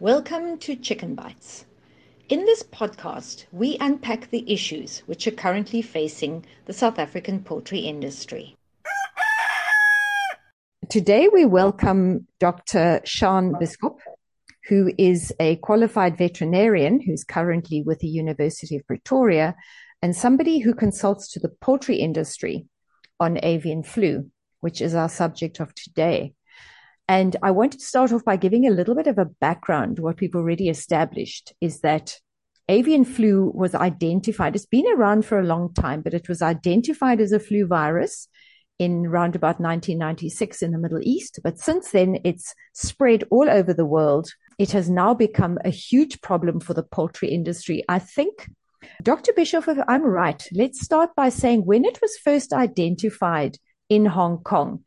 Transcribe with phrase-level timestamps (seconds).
[0.00, 1.66] Welcome to Chicken Bites.
[2.28, 7.78] In this podcast, we unpack the issues which are currently facing the South African poultry
[7.78, 8.56] industry.
[10.90, 13.02] Today, we welcome Dr.
[13.04, 13.98] Shahn Bisschop,
[14.68, 19.54] who is a qualified veterinarian who's currently with the University of Pretoria
[20.02, 22.66] and somebody who consults to the poultry industry
[23.20, 26.34] on avian flu, which is our subject of today.
[27.08, 29.98] And I wanted to start off by giving a little bit of a background.
[29.98, 32.18] What we've already established is that
[32.68, 34.56] avian flu was identified.
[34.56, 38.28] It's been around for a long time, but it was identified as a flu virus
[38.78, 41.40] in around about 1996 in the Middle East.
[41.44, 44.30] But since then, it's spread all over the world.
[44.58, 47.84] It has now become a huge problem for the poultry industry.
[47.88, 48.48] I think,
[49.02, 49.32] Dr.
[49.32, 53.58] Bisschop, if I'm right, let's start by saying when it was first identified
[53.88, 54.84] in Hong Kong,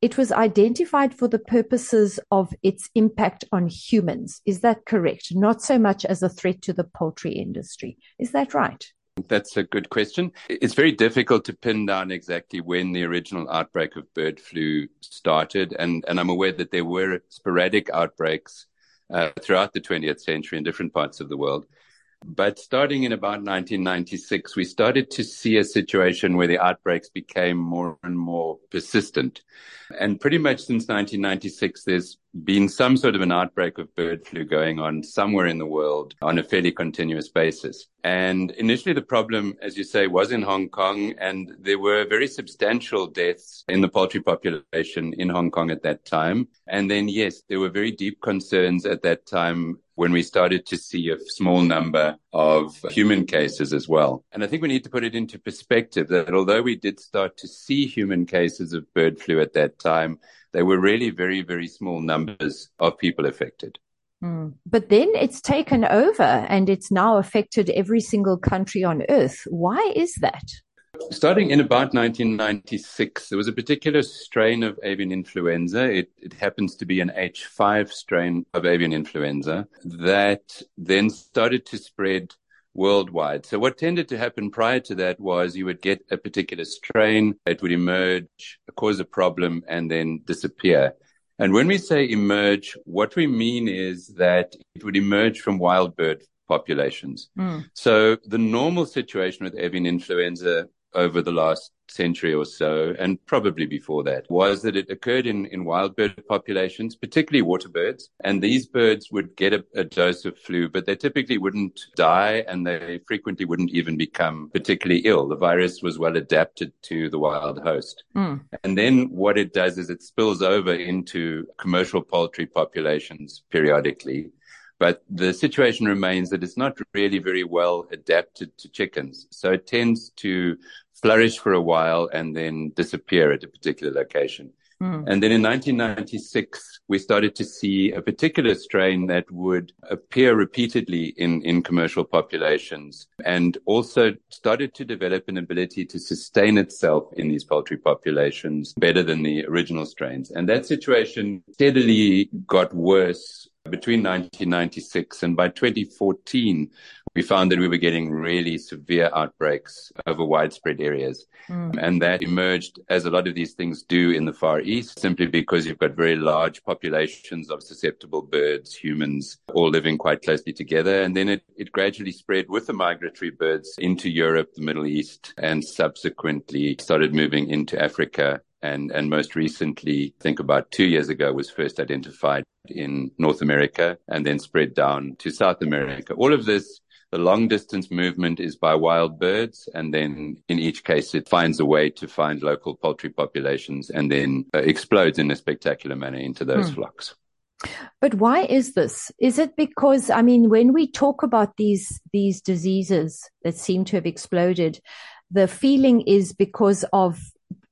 [0.00, 4.40] it was identified for the purposes of its impact on humans.
[4.46, 5.34] Is that correct?
[5.34, 7.98] Not so much as a threat to the poultry industry.
[8.18, 8.84] Is that right?
[9.26, 10.30] That's a good question.
[10.48, 15.74] It's very difficult to pin down exactly when the original outbreak of bird flu started.
[15.76, 18.66] And, and I'm aware that there were sporadic outbreaks
[19.12, 21.66] uh, throughout the 20th century in different parts of the world.
[22.24, 27.56] But starting in about 1996, we started to see a situation where the outbreaks became
[27.56, 29.42] more and more persistent.
[29.98, 34.44] And pretty much since 1996, there's been some sort of an outbreak of bird flu
[34.44, 37.86] going on somewhere in the world on a fairly continuous basis.
[38.04, 42.26] And initially the problem, as you say, was in Hong Kong and there were very
[42.26, 46.48] substantial deaths in the poultry population in Hong Kong at that time.
[46.66, 50.76] And then, yes, there were very deep concerns at that time when we started to
[50.76, 54.24] see a small number of human cases as well.
[54.30, 57.36] And I think we need to put it into perspective that although we did start
[57.38, 60.20] to see human cases of bird flu at that time,
[60.52, 63.76] they were really very, very small numbers of people affected.
[64.22, 64.54] Mm.
[64.64, 69.42] But then it's taken over and it's now affected every single country on earth.
[69.48, 70.44] Why is that?
[71.10, 75.84] Starting in about 1996, there was a particular strain of avian influenza.
[75.84, 81.78] It, it, happens to be an H5 strain of avian influenza that then started to
[81.78, 82.34] spread
[82.74, 83.46] worldwide.
[83.46, 87.34] So what tended to happen prior to that was you would get a particular strain,
[87.46, 90.94] it would emerge, cause a problem, and then disappear.
[91.38, 95.96] And when we say emerge, what we mean is that it would emerge from wild
[95.96, 97.30] bird populations.
[97.38, 97.64] Mm.
[97.74, 103.66] So the normal situation with avian influenza over the last century or so, and probably
[103.66, 108.10] before that, was that it occurred in, in wild bird populations, particularly water birds.
[108.24, 112.44] And these birds would get a, a, dose of flu, but they typically wouldn't die
[112.46, 115.28] and they frequently wouldn't even become particularly ill.
[115.28, 118.04] The virus was well adapted to the wild host.
[118.14, 118.42] Mm.
[118.64, 124.30] And then what it does is it spills over into commercial poultry populations periodically.
[124.78, 129.26] But the situation remains that it's not really very well adapted to chickens.
[129.30, 130.56] So it tends to
[130.94, 134.52] flourish for a while and then disappear at a particular location.
[134.80, 135.04] Mm.
[135.08, 141.14] And then in 1996, we started to see a particular strain that would appear repeatedly
[141.16, 147.28] in, in commercial populations and also started to develop an ability to sustain itself in
[147.28, 150.30] these poultry populations better than the original strains.
[150.30, 156.70] And that situation steadily got worse between 1996 and by 2014,
[157.14, 161.26] we found that we were getting really severe outbreaks over widespread areas.
[161.48, 161.78] Mm.
[161.82, 165.26] And that emerged as a lot of these things do in the Far East, simply
[165.26, 171.02] because you've got very large populations of susceptible birds, humans, all living quite closely together.
[171.02, 175.34] And then it, it gradually spread with the migratory birds into Europe, the Middle East,
[175.38, 181.08] and subsequently started moving into Africa and, and most recently, I think about two years
[181.08, 186.14] ago, was first identified in North America and then spread down to South America.
[186.14, 186.80] All of this,
[187.10, 189.68] the long distance movement is by wild birds.
[189.74, 194.10] And then in each case, it finds a way to find local poultry populations and
[194.10, 196.74] then uh, explodes in a spectacular manner into those hmm.
[196.74, 197.14] flocks.
[198.00, 199.10] But why is this?
[199.18, 203.96] Is it because, I mean, when we talk about these, these diseases that seem to
[203.96, 204.80] have exploded,
[205.30, 207.20] the feeling is because of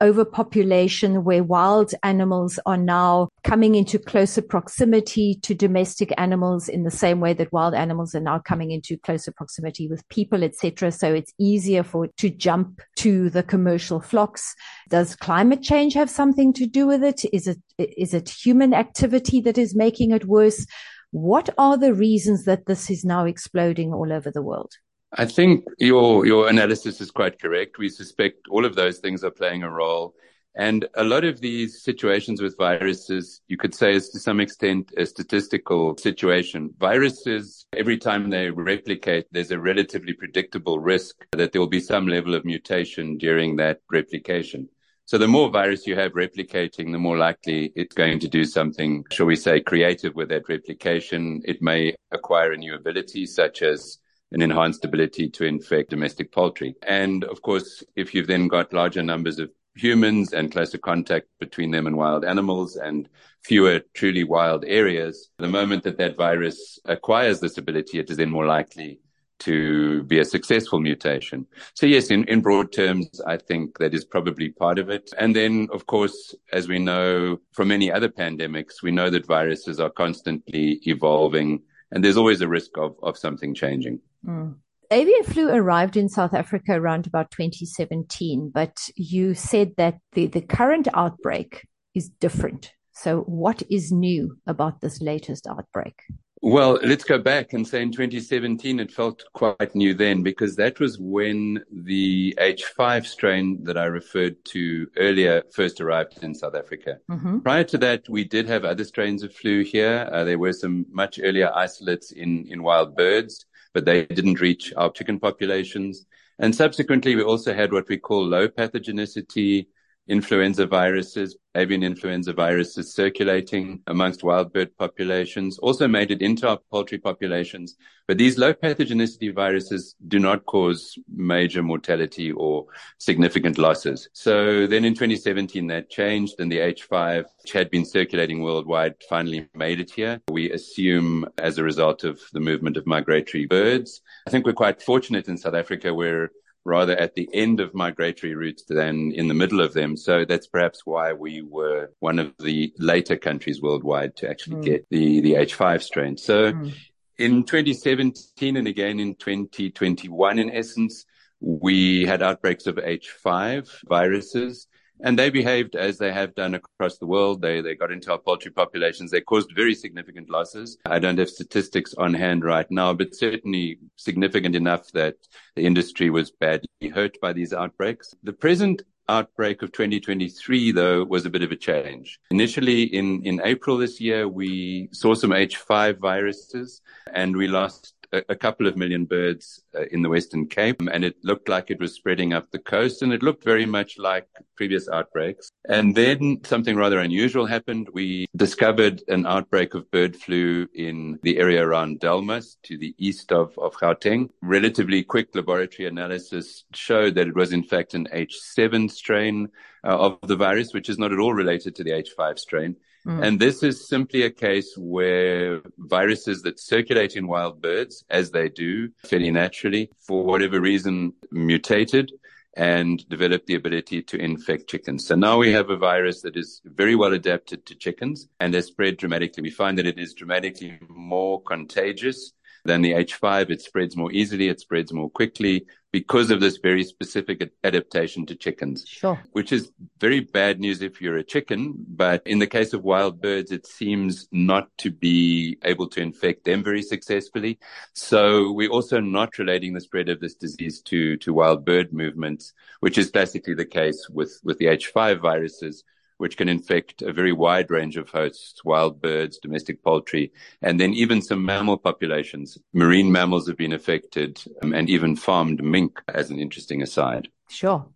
[0.02, 6.90] overpopulation where wild animals are now coming into closer proximity to domestic animals in the
[6.90, 10.92] same way that wild animals are now coming into closer proximity with people, etc.
[10.92, 14.54] So it's easier for to jump to the commercial flocks.
[14.88, 17.24] Does climate change have something to do with it?
[17.32, 20.66] Is it is it human activity that is making it worse?
[21.12, 24.72] What are the reasons that this is now exploding all over the world?
[25.12, 27.78] I think your your analysis is quite correct.
[27.78, 30.14] We suspect all of those things are playing a role.
[30.58, 34.90] And a lot of these situations with viruses, you could say is to some extent
[34.96, 36.70] a statistical situation.
[36.78, 42.08] Viruses, every time they replicate, there's a relatively predictable risk that there will be some
[42.08, 44.66] level of mutation during that replication.
[45.04, 49.04] So the more virus you have replicating, the more likely it's going to do something,
[49.12, 51.42] shall we say, creative with that replication.
[51.44, 53.98] It may acquire a new ability, such as
[54.32, 56.74] an enhanced ability to infect domestic poultry.
[56.86, 61.70] And of course, if you've then got larger numbers of humans and closer contact between
[61.70, 63.08] them and wild animals and
[63.44, 68.30] fewer truly wild areas, the moment that that virus acquires this ability, it is then
[68.30, 69.00] more likely
[69.38, 71.46] to be a successful mutation.
[71.74, 75.10] So yes, in, in broad terms, I think that is probably part of it.
[75.18, 79.78] And then, of course, as we know from many other pandemics, we know that viruses
[79.78, 81.62] are constantly evolving
[81.92, 84.00] and there's always a risk of, of something changing.
[84.26, 84.56] Mm.
[84.90, 90.40] Avian flu arrived in South Africa around about 2017, but you said that the, the
[90.40, 92.72] current outbreak is different.
[92.92, 95.94] So, what is new about this latest outbreak?
[96.42, 100.78] Well, let's go back and say in 2017, it felt quite new then because that
[100.78, 106.98] was when the H5 strain that I referred to earlier first arrived in South Africa.
[107.10, 107.40] Mm-hmm.
[107.40, 110.08] Prior to that, we did have other strains of flu here.
[110.12, 113.46] Uh, there were some much earlier isolates in, in wild birds
[113.76, 116.06] but they didn't reach our chicken populations.
[116.38, 119.66] And subsequently, we also had what we call low pathogenicity
[120.08, 126.58] influenza viruses, avian influenza viruses circulating amongst wild bird populations, also made it into our
[126.70, 127.76] poultry populations.
[128.06, 132.66] But these low pathogenicity viruses do not cause major mortality or
[132.98, 134.08] significant losses.
[134.12, 139.48] So then in 2017, that changed and the H5, which had been circulating worldwide, finally
[139.54, 140.20] made it here.
[140.30, 144.02] We assume as a result of the movement of migratory birds.
[144.26, 146.30] I think we're quite fortunate in South Africa where
[146.66, 149.96] rather at the end of migratory routes than in the middle of them.
[149.96, 154.64] So that's perhaps why we were one of the later countries worldwide to actually mm.
[154.64, 156.16] get the, the H5 strain.
[156.16, 156.74] So mm.
[157.18, 161.06] in 2017 and again in 2021, in essence,
[161.40, 164.66] we had outbreaks of H5 viruses.
[165.00, 167.42] And they behaved as they have done across the world.
[167.42, 169.10] They, they got into our poultry populations.
[169.10, 170.78] They caused very significant losses.
[170.86, 175.16] I don't have statistics on hand right now, but certainly significant enough that
[175.54, 178.14] the industry was badly hurt by these outbreaks.
[178.22, 182.18] The present outbreak of 2023, though, was a bit of a change.
[182.30, 186.82] Initially, in, in April this year, we saw some H5 viruses
[187.12, 191.04] and we lost a, a couple of million birds uh, in the Western Cape, and
[191.04, 194.26] it looked like it was spreading up the coast, and it looked very much like
[194.56, 195.50] previous outbreaks.
[195.68, 197.88] And then something rather unusual happened.
[197.92, 203.32] We discovered an outbreak of bird flu in the area around Delmas to the east
[203.32, 204.30] of, of Gauteng.
[204.42, 209.48] Relatively quick laboratory analysis showed that it was in fact an H7 strain
[209.84, 212.76] uh, of the virus, which is not at all related to the H5 strain.
[213.06, 213.22] Mm.
[213.22, 218.48] And this is simply a case where viruses that circulate in wild birds, as they
[218.48, 222.12] do fairly naturally, for whatever reason, mutated
[222.56, 225.06] and developed the ability to infect chickens.
[225.06, 228.66] So now we have a virus that is very well adapted to chickens and has
[228.66, 229.42] spread dramatically.
[229.42, 232.32] We find that it is dramatically more contagious
[232.66, 233.50] than the H5.
[233.50, 234.48] It spreads more easily.
[234.48, 238.84] It spreads more quickly because of this very specific adaptation to chickens.
[238.86, 239.18] Sure.
[239.32, 241.74] Which is very bad news if you're a chicken.
[241.88, 246.44] But in the case of wild birds, it seems not to be able to infect
[246.44, 247.58] them very successfully.
[247.94, 252.52] So we're also not relating the spread of this disease to, to wild bird movements,
[252.80, 255.82] which is classically the case with, with the H5 viruses
[256.18, 260.32] which can infect a very wide range of hosts, wild birds, domestic poultry,
[260.62, 262.58] and then even some mammal populations.
[262.72, 267.28] Marine mammals have been affected um, and even farmed mink as an interesting aside.
[267.48, 267.86] Sure.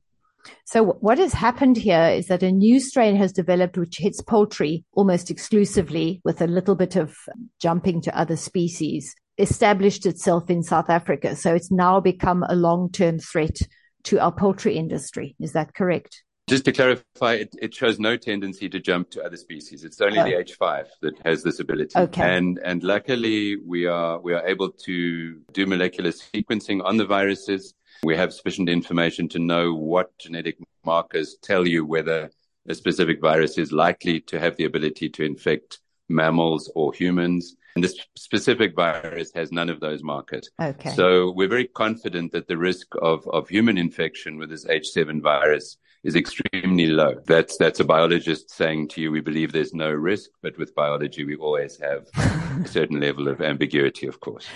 [0.65, 4.85] So what has happened here is that a new strain has developed which hits poultry
[4.93, 7.15] almost exclusively with a little bit of
[7.61, 11.37] jumping to other species, established itself in South Africa.
[11.37, 13.59] So it's now become a long-term threat
[14.05, 15.37] to our poultry industry.
[15.41, 16.23] Is that correct?
[16.50, 19.85] Just to clarify, it, it, shows no tendency to jump to other species.
[19.85, 20.25] It's only oh.
[20.25, 21.97] the H5 that has this ability.
[21.97, 22.37] Okay.
[22.37, 27.75] And, and luckily we are, we are able to do molecular sequencing on the viruses.
[28.02, 32.33] We have sufficient information to know what genetic markers tell you whether
[32.69, 35.78] a specific virus is likely to have the ability to infect
[36.09, 37.54] mammals or humans.
[37.76, 40.50] And this specific virus has none of those markers.
[40.61, 40.90] Okay.
[40.90, 45.76] So we're very confident that the risk of, of human infection with this H7 virus
[46.02, 47.14] is extremely low.
[47.26, 51.25] That's that's a biologist saying to you, we believe there's no risk, but with biology,
[51.25, 54.47] we always have a certain level of ambiguity, of course.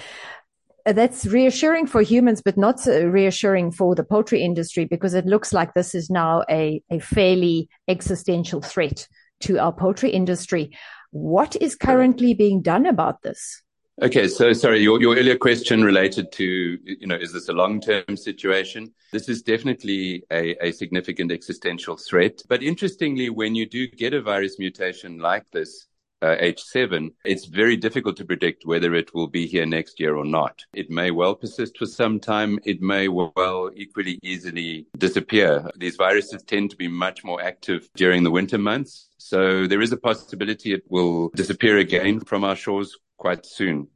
[0.87, 5.25] Uh, that's reassuring for humans, but not uh, reassuring for the poultry industry because it
[5.25, 9.09] looks like this is now a, a fairly existential threat
[9.41, 10.77] to our poultry industry.
[11.11, 13.63] What is currently being done about this?
[14.03, 16.45] Okay, so sorry, your, your earlier question related to,
[16.85, 18.93] you know, is this a long term situation?
[19.13, 22.43] This is definitely a, a significant existential threat.
[22.49, 25.87] But interestingly, when you do get a virus mutation like this,
[26.23, 30.25] uh, H7, it's very difficult to predict whether it will be here next year or
[30.25, 30.65] not.
[30.73, 32.59] It may well persist for some time.
[32.65, 35.71] It may well equally easily disappear.
[35.77, 39.11] These viruses tend to be much more active during the winter months.
[39.19, 43.89] So there is a possibility it will disappear again from our shores quite soon.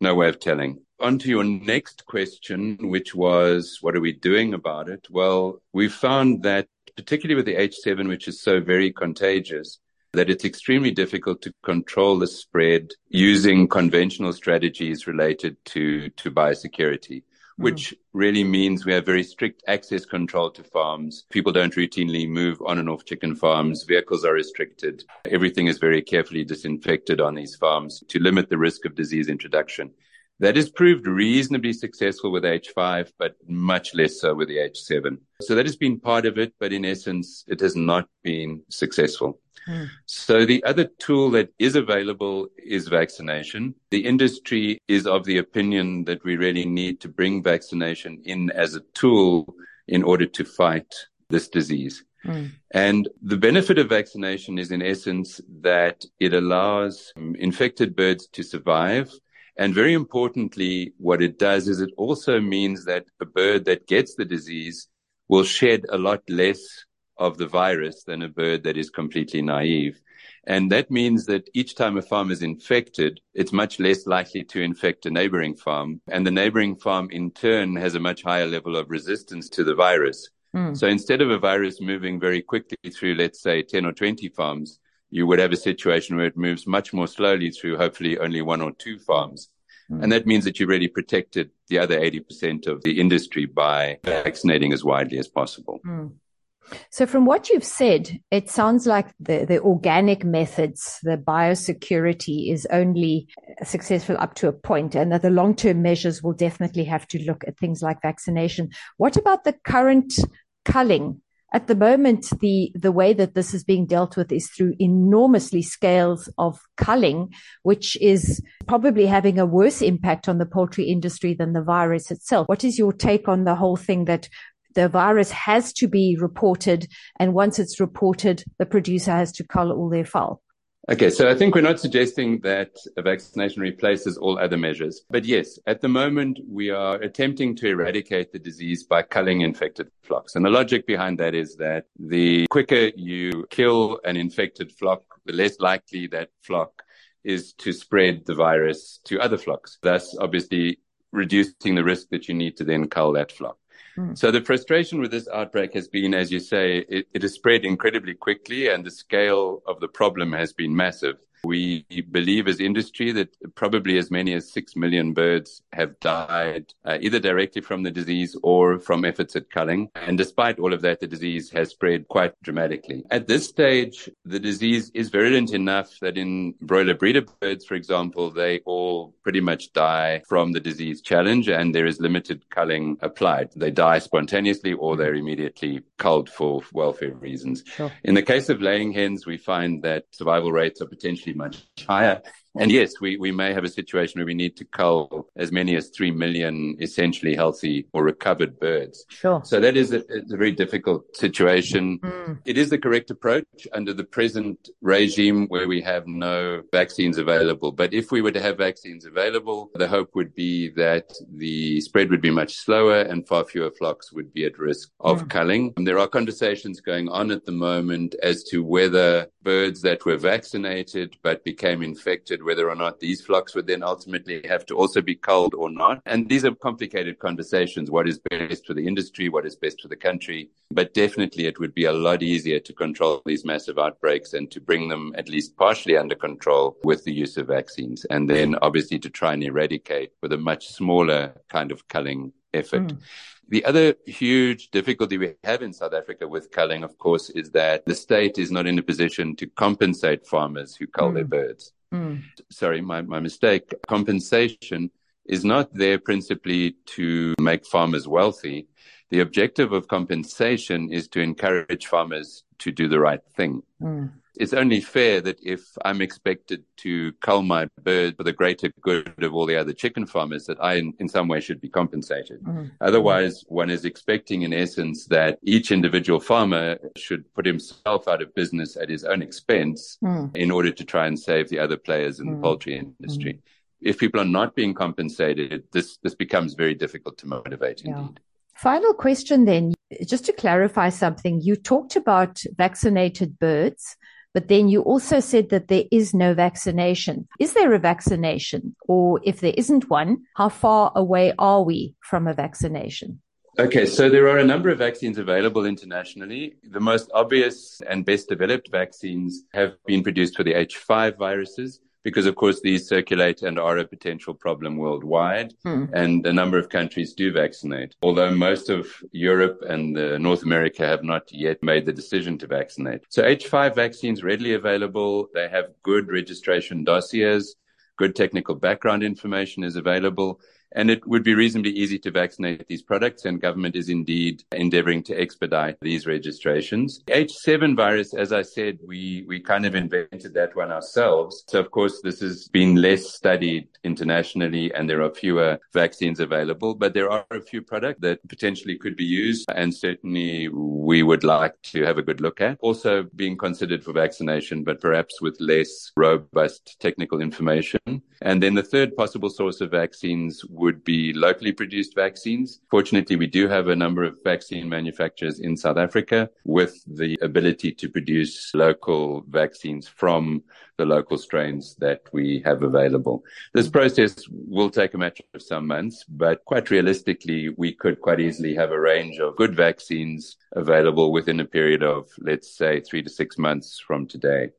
[0.00, 0.80] No way of telling.
[1.00, 5.06] On to your next question, which was, what are we doing about it?
[5.10, 9.78] Well, we found that particularly with the H7, which is so very contagious,
[10.12, 17.22] that it's extremely difficult to control the spread using conventional strategies related to, to biosecurity.
[17.56, 17.62] Hmm.
[17.62, 21.24] which really means we have very strict access control to farms.
[21.30, 23.84] People don't routinely move on and off chicken farms.
[23.84, 25.04] Vehicles are restricted.
[25.30, 29.90] Everything is very carefully disinfected on these farms to limit the risk of disease introduction.
[30.38, 35.18] That has proved reasonably successful with H5, but much less so with the H7.
[35.40, 39.40] So that has been part of it, but in essence, it has not been successful.
[39.68, 39.88] Mm.
[40.04, 43.74] So the other tool that is available is vaccination.
[43.90, 48.74] The industry is of the opinion that we really need to bring vaccination in as
[48.74, 49.54] a tool
[49.88, 50.94] in order to fight
[51.30, 52.04] this disease.
[52.24, 52.50] Mm.
[52.72, 59.12] And the benefit of vaccination is in essence that it allows infected birds to survive
[59.56, 64.14] and very importantly, what it does is it also means that a bird that gets
[64.14, 64.88] the disease
[65.28, 66.60] will shed a lot less
[67.18, 70.00] of the virus than a bird that is completely naive.
[70.46, 74.60] And that means that each time a farm is infected, it's much less likely to
[74.60, 76.00] infect a neighboring farm.
[76.08, 79.74] And the neighboring farm in turn has a much higher level of resistance to the
[79.74, 80.28] virus.
[80.54, 80.76] Mm.
[80.76, 84.78] So instead of a virus moving very quickly through, let's say, 10 or 20 farms,
[85.10, 88.60] you would have a situation where it moves much more slowly through hopefully only one
[88.60, 89.48] or two farms.
[89.90, 90.02] Mm.
[90.02, 94.72] And that means that you really protected the other 80% of the industry by vaccinating
[94.72, 95.80] as widely as possible.
[95.86, 96.12] Mm.
[96.90, 102.66] So, from what you've said, it sounds like the, the organic methods, the biosecurity is
[102.72, 103.28] only
[103.62, 107.24] successful up to a point, and that the long term measures will definitely have to
[107.24, 108.70] look at things like vaccination.
[108.96, 110.12] What about the current
[110.64, 111.22] culling
[111.52, 115.62] at the moment, the, the way that this is being dealt with is through enormously
[115.62, 121.52] scales of culling, which is probably having a worse impact on the poultry industry than
[121.52, 122.48] the virus itself.
[122.48, 124.28] What is your take on the whole thing that
[124.74, 126.88] the virus has to be reported,
[127.18, 130.42] and once it's reported, the producer has to cull all their fowl?
[130.88, 135.00] Okay, so I think we're not suggesting that a vaccination replaces all other measures.
[135.10, 139.88] But yes, at the moment, we are attempting to eradicate the disease by culling infected
[140.04, 140.36] flocks.
[140.36, 145.32] And the logic behind that is that the quicker you kill an infected flock, the
[145.32, 146.84] less likely that flock
[147.24, 150.78] is to spread the virus to other flocks, thus obviously
[151.10, 153.58] reducing the risk that you need to then cull that flock.
[153.96, 154.14] Hmm.
[154.14, 157.64] So the frustration with this outbreak has been, as you say, it, it has spread
[157.64, 161.16] incredibly quickly and the scale of the problem has been massive.
[161.46, 166.98] We believe as industry that probably as many as 6 million birds have died uh,
[167.00, 169.90] either directly from the disease or from efforts at culling.
[169.94, 173.04] And despite all of that, the disease has spread quite dramatically.
[173.10, 178.30] At this stage, the disease is virulent enough that in broiler breeder birds, for example,
[178.30, 183.50] they all pretty much die from the disease challenge and there is limited culling applied.
[183.54, 187.62] They die spontaneously or they're immediately culled for welfare reasons.
[187.66, 187.92] Sure.
[188.02, 192.22] In the case of laying hens, we find that survival rates are potentially much higher.
[192.58, 195.76] And yes, we, we may have a situation where we need to cull as many
[195.76, 199.04] as 3 million essentially healthy or recovered birds.
[199.08, 199.42] Sure.
[199.44, 201.98] So that is a, a very difficult situation.
[201.98, 202.38] Mm.
[202.44, 207.72] It is the correct approach under the present regime where we have no vaccines available.
[207.72, 212.10] But if we were to have vaccines available, the hope would be that the spread
[212.10, 215.30] would be much slower and far fewer flocks would be at risk of mm.
[215.30, 215.74] culling.
[215.76, 220.16] And there are conversations going on at the moment as to whether birds that were
[220.16, 225.02] vaccinated but became infected whether or not these flocks would then ultimately have to also
[225.02, 226.00] be culled or not.
[226.06, 227.90] And these are complicated conversations.
[227.90, 229.28] What is best for the industry?
[229.28, 230.50] What is best for the country?
[230.70, 234.60] But definitely it would be a lot easier to control these massive outbreaks and to
[234.60, 238.06] bring them at least partially under control with the use of vaccines.
[238.06, 242.88] And then obviously to try and eradicate with a much smaller kind of culling effort.
[242.88, 242.98] Mm.
[243.48, 247.86] The other huge difficulty we have in South Africa with culling, of course, is that
[247.86, 251.14] the state is not in a position to compensate farmers who cull mm.
[251.14, 251.72] their birds.
[251.92, 252.22] Mm.
[252.50, 253.72] Sorry, my, my mistake.
[253.86, 254.90] Compensation
[255.24, 258.68] is not there principally to make farmers wealthy.
[259.10, 263.62] The objective of compensation is to encourage farmers to do the right thing.
[263.80, 264.10] Mm.
[264.36, 269.22] It's only fair that if I'm expected to cull my bird for the greater good
[269.22, 272.42] of all the other chicken farmers, that I, in, in some way, should be compensated.
[272.42, 272.70] Mm.
[272.80, 278.34] Otherwise, one is expecting, in essence, that each individual farmer should put himself out of
[278.34, 280.34] business at his own expense mm.
[280.36, 282.42] in order to try and save the other players in the mm.
[282.42, 283.34] poultry industry.
[283.34, 283.40] Mm.
[283.80, 287.98] If people are not being compensated, this, this becomes very difficult to motivate yeah.
[287.98, 288.20] indeed.
[288.54, 289.74] Final question then,
[290.06, 291.42] just to clarify something.
[291.42, 293.98] You talked about vaccinated birds,
[294.36, 297.26] but then you also said that there is no vaccination.
[297.40, 298.76] Is there a vaccination?
[298.82, 303.22] Or if there isn't one, how far away are we from a vaccination?
[303.58, 306.56] Okay, so there are a number of vaccines available internationally.
[306.64, 312.26] The most obvious and best developed vaccines have been produced for the H5 viruses because
[312.26, 315.86] of course these circulate and are a potential problem worldwide hmm.
[315.92, 317.96] and a number of countries do vaccinate.
[318.00, 322.46] Although most of europe and uh, north america have not yet made the decision to
[322.46, 323.00] vaccinate.
[323.08, 325.26] So h5 vaccines readily available.
[325.34, 327.56] They have good registration dossiers.
[327.96, 330.38] Good technical background information is available
[330.72, 335.02] and it would be reasonably easy to vaccinate these products, and government is indeed endeavoring
[335.04, 337.02] to expedite these registrations.
[337.08, 341.44] H7 virus, as I said, we, we kind of invented that one ourselves.
[341.48, 346.74] So, of course, this has been less studied internationally, and there are fewer vaccines available,
[346.74, 351.24] but there are a few products that potentially could be used, and certainly we would
[351.24, 352.58] like to have a good look at.
[352.60, 357.80] Also being considered for vaccination, but perhaps with less robust technical information.
[358.22, 362.60] And then the third possible source of vaccines would be locally produced vaccines.
[362.70, 367.72] Fortunately, we do have a number of vaccine manufacturers in South Africa with the ability
[367.72, 370.42] to produce local vaccines from
[370.78, 373.24] the local strains that we have available.
[373.54, 378.20] This process will take a matter of some months, but quite realistically, we could quite
[378.20, 383.02] easily have a range of good vaccines available within a period of, let's say, three
[383.02, 384.50] to six months from today.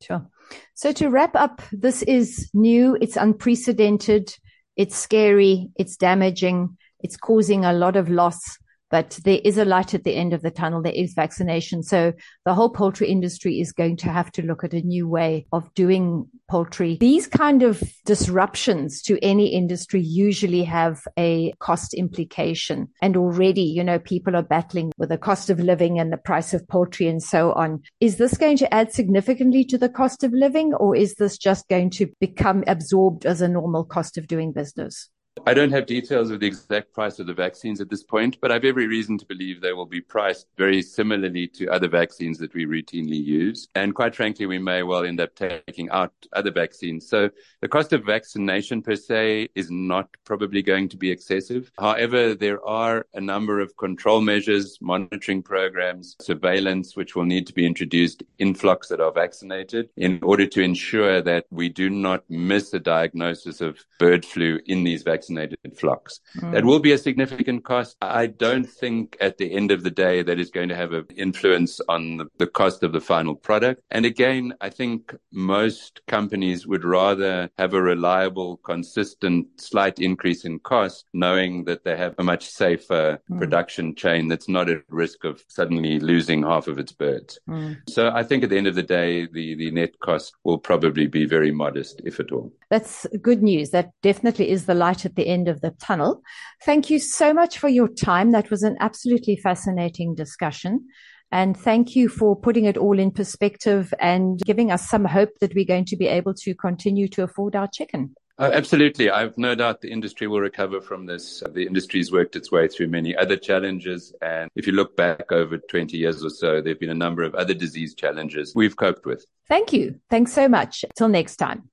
[0.00, 0.26] Sure.
[0.74, 4.36] So to wrap up, this is new, it's unprecedented.
[4.78, 8.58] It's scary, it's damaging, it's causing a lot of loss,
[8.90, 10.82] but there is a light at the end of the tunnel.
[10.82, 11.82] There is vaccination.
[11.82, 12.12] So
[12.44, 15.72] the whole poultry industry is going to have to look at a new way of
[15.74, 16.96] doing poultry.
[17.00, 22.88] These kind of disruptions to any industry usually have a cost implication.
[23.02, 26.54] And already, you know, people are battling with the cost of living and the price
[26.54, 27.82] of poultry and so on.
[28.00, 31.68] Is this going to add significantly to the cost of living or is this just
[31.68, 35.10] going to become absorbed as a normal cost of doing business?
[35.46, 38.50] I don't have details of the exact price of the vaccines at this point, but
[38.50, 42.38] I have every reason to believe they will be priced very similarly to other vaccines
[42.38, 43.68] that we routinely use.
[43.74, 47.08] And quite frankly, we may well end up taking out other vaccines.
[47.08, 51.70] So the cost of vaccination per se is not probably going to be excessive.
[51.78, 57.54] However, there are a number of control measures, monitoring programs, surveillance, which will need to
[57.54, 62.24] be introduced in flocks that are vaccinated in order to ensure that we do not
[62.28, 66.20] miss a diagnosis of bird flu in these vaccines vaccinated flocks.
[66.38, 66.52] Mm.
[66.52, 67.96] That will be a significant cost.
[68.00, 71.06] I don't think at the end of the day that is going to have an
[71.16, 73.82] influence on the, the cost of the final product.
[73.90, 80.58] And again, I think most companies would rather have a reliable, consistent, slight increase in
[80.60, 83.38] cost, knowing that they have a much safer mm.
[83.38, 87.38] production chain that's not at risk of suddenly losing half of its birds.
[87.48, 87.76] Mm.
[87.88, 91.06] So I think at the end of the day, the, the net cost will probably
[91.06, 92.52] be very modest, if at all.
[92.70, 93.70] That's good news.
[93.70, 96.22] That definitely is the light at the end of the tunnel.
[96.64, 98.32] Thank you so much for your time.
[98.32, 100.86] That was an absolutely fascinating discussion.
[101.30, 105.54] And thank you for putting it all in perspective and giving us some hope that
[105.54, 108.14] we're going to be able to continue to afford our chicken.
[108.38, 109.10] Uh, absolutely.
[109.10, 111.42] I've no doubt the industry will recover from this.
[111.52, 114.14] The industry's worked its way through many other challenges.
[114.22, 117.24] And if you look back over 20 years or so, there have been a number
[117.24, 119.26] of other disease challenges we've coped with.
[119.48, 119.98] Thank you.
[120.08, 120.84] Thanks so much.
[120.96, 121.68] Till next time.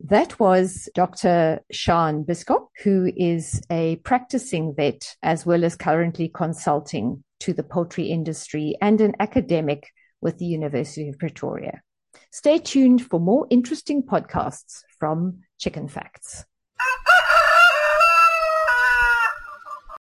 [0.00, 1.60] That was Dr.
[1.72, 8.06] Shahn Bisschop, who is a practicing vet as well as currently consulting to the poultry
[8.06, 9.88] industry and an academic
[10.20, 11.82] with the University of Pretoria.
[12.30, 16.44] Stay tuned for more interesting podcasts from Chicken Facts.